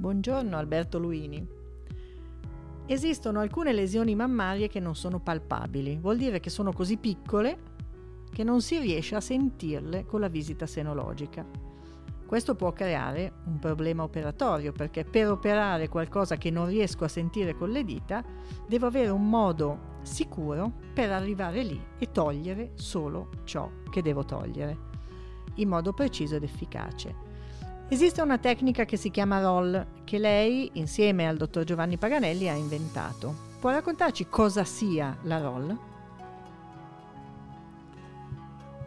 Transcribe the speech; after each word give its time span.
Buongiorno 0.00 0.56
Alberto 0.56 0.98
Luini. 0.98 1.46
Esistono 2.86 3.40
alcune 3.40 3.74
lesioni 3.74 4.14
mammarie 4.14 4.66
che 4.66 4.80
non 4.80 4.96
sono 4.96 5.20
palpabili, 5.20 5.98
vuol 5.98 6.16
dire 6.16 6.40
che 6.40 6.48
sono 6.48 6.72
così 6.72 6.96
piccole 6.96 7.58
che 8.32 8.42
non 8.42 8.62
si 8.62 8.78
riesce 8.78 9.14
a 9.14 9.20
sentirle 9.20 10.06
con 10.06 10.20
la 10.20 10.28
visita 10.28 10.64
senologica. 10.64 11.44
Questo 12.24 12.54
può 12.54 12.72
creare 12.72 13.30
un 13.44 13.58
problema 13.58 14.02
operatorio 14.02 14.72
perché 14.72 15.04
per 15.04 15.30
operare 15.30 15.90
qualcosa 15.90 16.38
che 16.38 16.50
non 16.50 16.66
riesco 16.66 17.04
a 17.04 17.08
sentire 17.08 17.54
con 17.54 17.68
le 17.68 17.84
dita 17.84 18.24
devo 18.66 18.86
avere 18.86 19.10
un 19.10 19.28
modo 19.28 19.98
sicuro 20.00 20.72
per 20.94 21.12
arrivare 21.12 21.62
lì 21.62 21.78
e 21.98 22.10
togliere 22.10 22.70
solo 22.72 23.28
ciò 23.44 23.70
che 23.90 24.00
devo 24.00 24.24
togliere, 24.24 24.78
in 25.56 25.68
modo 25.68 25.92
preciso 25.92 26.36
ed 26.36 26.44
efficace. 26.44 27.29
Esiste 27.92 28.22
una 28.22 28.38
tecnica 28.38 28.84
che 28.84 28.96
si 28.96 29.10
chiama 29.10 29.40
roll 29.40 30.04
che 30.04 30.18
lei, 30.18 30.70
insieme 30.74 31.26
al 31.26 31.36
dottor 31.36 31.64
Giovanni 31.64 31.98
Paganelli, 31.98 32.48
ha 32.48 32.54
inventato. 32.54 33.34
Può 33.58 33.70
raccontarci 33.70 34.28
cosa 34.28 34.62
sia 34.62 35.18
la 35.22 35.40
roll? 35.40 35.76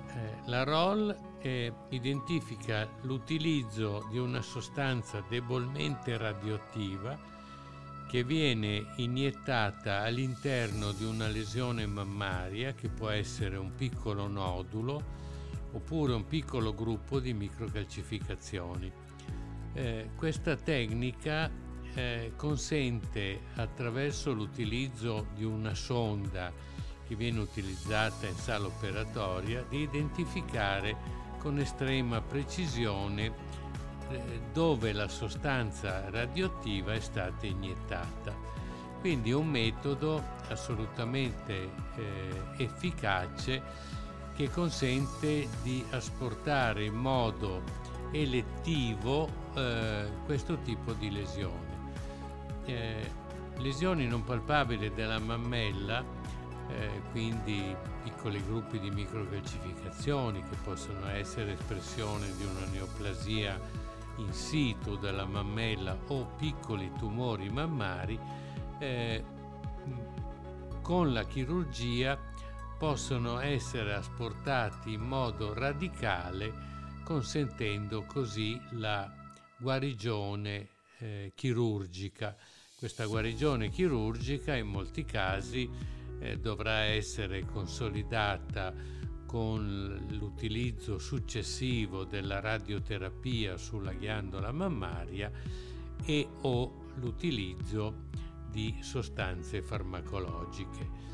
Eh, 0.07 0.37
la 0.45 0.63
roll 0.63 1.13
eh, 1.41 1.73
identifica 1.89 2.87
l'utilizzo 3.01 4.07
di 4.09 4.19
una 4.19 4.41
sostanza 4.41 5.21
debolmente 5.27 6.17
radioattiva 6.17 7.19
che 8.07 8.23
viene 8.23 8.93
iniettata 8.95 9.99
all'interno 10.03 10.93
di 10.93 11.03
una 11.03 11.27
lesione 11.27 11.85
mammaria 11.85 12.71
che 12.71 12.87
può 12.87 13.09
essere 13.09 13.57
un 13.57 13.75
piccolo 13.75 14.27
nodulo 14.27 15.03
oppure 15.73 16.13
un 16.13 16.25
piccolo 16.25 16.73
gruppo 16.73 17.19
di 17.19 17.33
microcalcificazioni. 17.33 18.91
Eh, 19.73 20.09
questa 20.15 20.55
tecnica 20.55 21.49
eh, 21.95 22.33
consente 22.35 23.41
attraverso 23.55 24.33
l'utilizzo 24.33 25.27
di 25.35 25.43
una 25.43 25.73
sonda 25.75 26.51
che 27.05 27.15
viene 27.15 27.39
utilizzata 27.39 28.27
in 28.27 28.35
sala 28.35 28.67
operatoria 28.67 29.63
di 29.67 29.81
identificare 29.81 31.21
con 31.39 31.59
estrema 31.59 32.21
precisione 32.21 33.25
eh, 34.09 34.41
dove 34.53 34.93
la 34.93 35.07
sostanza 35.07 36.09
radioattiva 36.09 36.93
è 36.93 36.99
stata 36.99 37.45
iniettata. 37.45 38.51
Quindi 38.99 39.33
un 39.33 39.47
metodo 39.47 40.23
assolutamente 40.47 41.69
eh, 41.95 42.63
efficace 42.63 43.61
che 44.35 44.49
consente 44.49 45.47
di 45.61 45.85
asportare 45.91 46.85
in 46.85 46.95
modo 46.95 47.61
elettivo 48.11 49.29
eh, 49.55 50.07
questo 50.25 50.57
tipo 50.59 50.93
di 50.93 51.11
lesione. 51.11 51.71
Eh, 52.65 53.11
lesioni 53.57 54.07
non 54.07 54.23
palpabili 54.23 54.91
della 54.93 55.19
mammella, 55.19 56.03
eh, 56.69 57.01
quindi 57.11 57.75
piccoli 58.03 58.43
gruppi 58.43 58.79
di 58.79 58.89
microcalcificazioni 58.89 60.41
che 60.41 60.55
possono 60.63 61.07
essere 61.09 61.53
espressione 61.53 62.27
di 62.37 62.43
una 62.43 62.65
neoplasia 62.71 63.59
in 64.17 64.31
situ 64.31 64.97
della 64.97 65.25
mammella 65.25 65.97
o 66.07 66.25
piccoli 66.37 66.91
tumori 66.97 67.49
mammari, 67.49 68.19
eh, 68.79 69.23
con 70.81 71.13
la 71.13 71.23
chirurgia 71.23 72.17
possono 72.83 73.39
essere 73.39 73.93
asportati 73.93 74.91
in 74.91 74.99
modo 74.99 75.53
radicale, 75.53 76.51
consentendo 77.05 78.03
così 78.03 78.59
la 78.71 79.09
guarigione 79.57 80.67
eh, 80.97 81.31
chirurgica. 81.33 82.35
Questa 82.77 83.05
guarigione 83.05 83.69
chirurgica 83.69 84.53
in 84.57 84.67
molti 84.67 85.05
casi 85.05 85.69
eh, 86.19 86.37
dovrà 86.39 86.79
essere 86.79 87.45
consolidata 87.45 88.73
con 89.25 90.05
l'utilizzo 90.09 90.99
successivo 90.99 92.03
della 92.03 92.41
radioterapia 92.41 93.55
sulla 93.55 93.93
ghiandola 93.93 94.51
mammaria 94.51 95.31
e 96.03 96.27
o 96.41 96.91
l'utilizzo 96.95 98.09
di 98.51 98.75
sostanze 98.81 99.61
farmacologiche. 99.61 101.11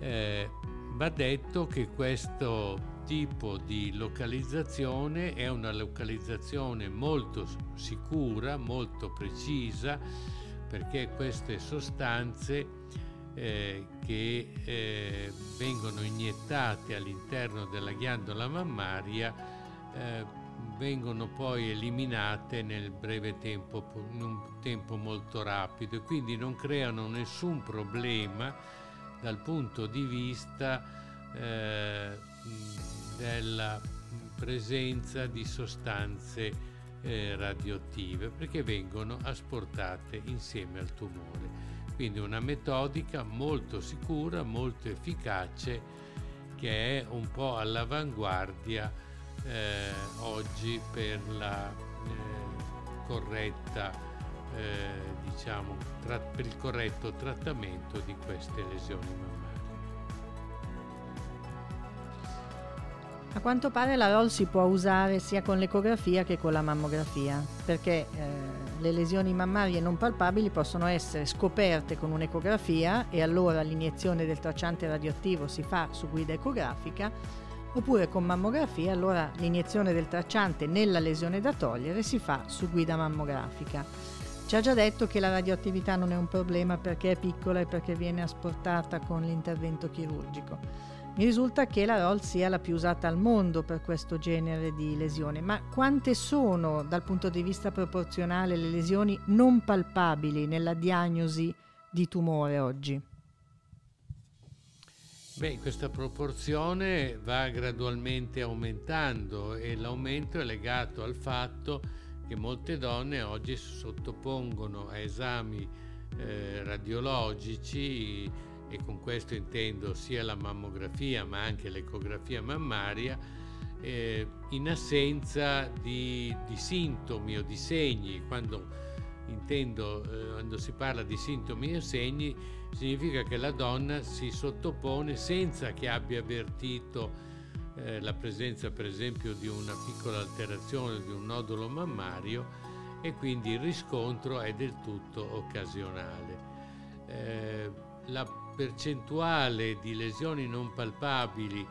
Eh, 0.00 0.48
Va 0.94 1.08
detto 1.08 1.66
che 1.66 1.88
questo 1.88 3.02
tipo 3.04 3.56
di 3.56 3.92
localizzazione 3.94 5.32
è 5.32 5.48
una 5.48 5.72
localizzazione 5.72 6.88
molto 6.88 7.48
sicura, 7.74 8.56
molto 8.56 9.12
precisa, 9.12 9.98
perché 10.68 11.10
queste 11.16 11.58
sostanze 11.58 12.64
eh, 13.34 13.86
che 14.06 14.52
eh, 14.64 15.32
vengono 15.58 16.00
iniettate 16.00 16.94
all'interno 16.94 17.64
della 17.66 17.90
ghiandola 17.90 18.46
mammaria 18.46 19.34
eh, 19.94 20.24
vengono 20.78 21.26
poi 21.26 21.70
eliminate 21.70 22.62
nel 22.62 22.92
breve 22.92 23.36
tempo, 23.38 23.84
in 24.12 24.22
un 24.22 24.60
tempo 24.60 24.94
molto 24.94 25.42
rapido 25.42 25.96
e 25.96 26.00
quindi 26.02 26.36
non 26.36 26.54
creano 26.54 27.08
nessun 27.08 27.64
problema 27.64 28.82
dal 29.24 29.38
punto 29.38 29.86
di 29.86 30.02
vista 30.02 30.84
eh, 31.34 32.10
della 33.16 33.80
presenza 34.36 35.24
di 35.24 35.46
sostanze 35.46 36.52
eh, 37.00 37.34
radioattive 37.34 38.28
perché 38.28 38.62
vengono 38.62 39.16
asportate 39.22 40.20
insieme 40.26 40.78
al 40.78 40.92
tumore. 40.92 41.72
Quindi 41.94 42.18
una 42.18 42.38
metodica 42.40 43.22
molto 43.22 43.80
sicura, 43.80 44.42
molto 44.42 44.88
efficace 44.88 45.80
che 46.56 47.00
è 47.00 47.06
un 47.08 47.26
po' 47.30 47.56
all'avanguardia 47.56 48.92
eh, 49.46 49.90
oggi 50.18 50.78
per 50.92 51.18
la 51.30 51.70
eh, 51.70 53.06
corretta 53.06 53.90
eh, 54.56 55.30
diciamo, 55.30 55.76
tra, 56.04 56.18
per 56.18 56.46
il 56.46 56.56
corretto 56.56 57.12
trattamento 57.12 58.00
di 58.00 58.14
queste 58.24 58.64
lesioni 58.72 59.06
mammarie. 59.06 59.44
A 63.36 63.40
quanto 63.40 63.70
pare 63.70 63.96
la 63.96 64.12
ROL 64.12 64.30
si 64.30 64.44
può 64.44 64.62
usare 64.62 65.18
sia 65.18 65.42
con 65.42 65.58
l'ecografia 65.58 66.22
che 66.22 66.38
con 66.38 66.52
la 66.52 66.62
mammografia, 66.62 67.44
perché 67.64 68.06
eh, 68.14 68.28
le 68.78 68.92
lesioni 68.92 69.32
mammarie 69.32 69.80
non 69.80 69.96
palpabili 69.96 70.50
possono 70.50 70.86
essere 70.86 71.26
scoperte 71.26 71.98
con 71.98 72.12
un'ecografia 72.12 73.06
e 73.10 73.22
allora 73.22 73.62
l'iniezione 73.62 74.24
del 74.24 74.38
tracciante 74.38 74.86
radioattivo 74.86 75.48
si 75.48 75.64
fa 75.64 75.88
su 75.90 76.08
guida 76.08 76.32
ecografica, 76.32 77.10
oppure 77.72 78.08
con 78.08 78.24
mammografia 78.24 78.92
allora 78.92 79.28
l'iniezione 79.38 79.92
del 79.92 80.06
tracciante 80.06 80.68
nella 80.68 81.00
lesione 81.00 81.40
da 81.40 81.52
togliere 81.52 82.04
si 82.04 82.20
fa 82.20 82.42
su 82.46 82.70
guida 82.70 82.94
mammografica. 82.94 84.23
Ci 84.54 84.60
ha 84.60 84.62
già 84.62 84.74
detto 84.74 85.08
che 85.08 85.18
la 85.18 85.30
radioattività 85.30 85.96
non 85.96 86.12
è 86.12 86.16
un 86.16 86.28
problema 86.28 86.78
perché 86.78 87.10
è 87.10 87.18
piccola 87.18 87.58
e 87.58 87.66
perché 87.66 87.96
viene 87.96 88.22
asportata 88.22 89.00
con 89.00 89.22
l'intervento 89.22 89.90
chirurgico. 89.90 90.56
Mi 91.16 91.24
risulta 91.24 91.66
che 91.66 91.84
la 91.84 91.98
ROL 91.98 92.22
sia 92.22 92.48
la 92.48 92.60
più 92.60 92.76
usata 92.76 93.08
al 93.08 93.16
mondo 93.16 93.64
per 93.64 93.80
questo 93.80 94.16
genere 94.16 94.72
di 94.72 94.96
lesione, 94.96 95.40
ma 95.40 95.60
quante 95.60 96.14
sono 96.14 96.84
dal 96.84 97.02
punto 97.02 97.30
di 97.30 97.42
vista 97.42 97.72
proporzionale 97.72 98.54
le 98.54 98.68
lesioni 98.68 99.18
non 99.24 99.64
palpabili 99.64 100.46
nella 100.46 100.74
diagnosi 100.74 101.52
di 101.90 102.06
tumore 102.06 102.60
oggi? 102.60 103.02
Beh, 105.34 105.58
questa 105.58 105.88
proporzione 105.88 107.18
va 107.20 107.48
gradualmente 107.48 108.40
aumentando 108.40 109.56
e 109.56 109.74
l'aumento 109.74 110.38
è 110.38 110.44
legato 110.44 111.02
al 111.02 111.16
fatto 111.16 111.80
che 111.80 112.03
che 112.26 112.36
molte 112.36 112.78
donne 112.78 113.22
oggi 113.22 113.56
sottopongono 113.56 114.88
a 114.88 114.98
esami 114.98 115.68
eh, 116.16 116.62
radiologici 116.62 118.30
e 118.68 118.78
con 118.84 119.00
questo 119.00 119.34
intendo 119.34 119.94
sia 119.94 120.22
la 120.22 120.34
mammografia 120.34 121.24
ma 121.24 121.42
anche 121.42 121.68
l'ecografia 121.68 122.42
mammaria 122.42 123.18
eh, 123.80 124.26
in 124.50 124.68
assenza 124.68 125.70
di, 125.82 126.34
di, 126.46 126.56
sintomi 126.56 127.36
o 127.36 127.42
di 127.42 127.56
segni. 127.56 128.22
Quando 128.26 128.66
intendo 129.26 130.02
eh, 130.04 130.32
quando 130.32 130.58
si 130.58 130.72
parla 130.72 131.02
di 131.02 131.16
sintomi 131.16 131.76
o 131.76 131.80
segni 131.80 132.34
significa 132.72 133.22
che 133.22 133.36
la 133.36 133.50
donna 133.50 134.02
si 134.02 134.30
sottopone 134.30 135.16
senza 135.16 135.72
che 135.72 135.88
abbia 135.88 136.20
avvertito 136.20 137.32
eh, 137.76 138.00
la 138.00 138.12
presenza 138.12 138.70
per 138.70 138.86
esempio 138.86 139.34
di 139.34 139.48
una 139.48 139.74
piccola 139.84 140.18
alterazione 140.18 141.02
di 141.02 141.10
un 141.10 141.24
nodulo 141.24 141.68
mammario 141.68 142.62
e 143.02 143.14
quindi 143.14 143.52
il 143.52 143.60
riscontro 143.60 144.40
è 144.40 144.54
del 144.54 144.74
tutto 144.82 145.36
occasionale. 145.36 146.52
Eh, 147.06 147.70
la 148.06 148.26
percentuale 148.56 149.78
di 149.80 149.94
lesioni 149.94 150.46
non 150.46 150.72
palpabili, 150.72 151.66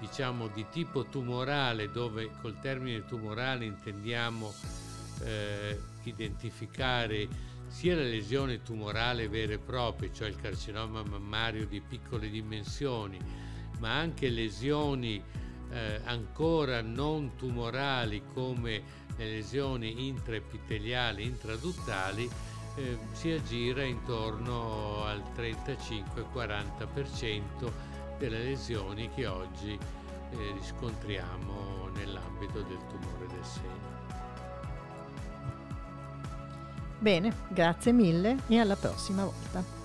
diciamo 0.00 0.48
di 0.48 0.66
tipo 0.70 1.06
tumorale, 1.06 1.90
dove 1.90 2.30
col 2.40 2.58
termine 2.58 3.04
tumorale 3.06 3.64
intendiamo 3.64 4.52
eh, 5.22 5.78
identificare 6.02 7.28
sia 7.68 7.94
la 7.96 8.02
lesione 8.02 8.62
tumorale 8.62 9.28
vera 9.28 9.54
e 9.54 9.58
propria, 9.58 10.12
cioè 10.12 10.28
il 10.28 10.36
carcinoma 10.36 11.02
mammario 11.02 11.66
di 11.66 11.80
piccole 11.80 12.28
dimensioni, 12.28 13.18
ma 13.78 13.98
anche 13.98 14.28
lesioni 14.28 15.22
eh, 15.74 16.00
ancora 16.04 16.80
non 16.82 17.32
tumorali 17.36 18.22
come 18.32 19.02
le 19.16 19.26
lesioni 19.26 20.06
intraepiteliali, 20.08 21.24
intraduttali, 21.24 22.30
eh, 22.76 22.98
si 23.12 23.32
aggira 23.32 23.82
intorno 23.82 25.04
al 25.04 25.22
35-40% 25.36 27.72
delle 28.18 28.38
lesioni 28.38 29.10
che 29.14 29.26
oggi 29.26 29.72
eh, 29.72 29.78
riscontriamo 30.52 31.88
nell'ambito 31.94 32.62
del 32.62 32.78
tumore 32.88 33.26
del 33.26 33.44
seno. 33.44 33.92
Bene, 36.98 37.34
grazie 37.48 37.92
mille 37.92 38.36
e 38.46 38.58
alla 38.58 38.76
prossima 38.76 39.24
volta. 39.24 39.83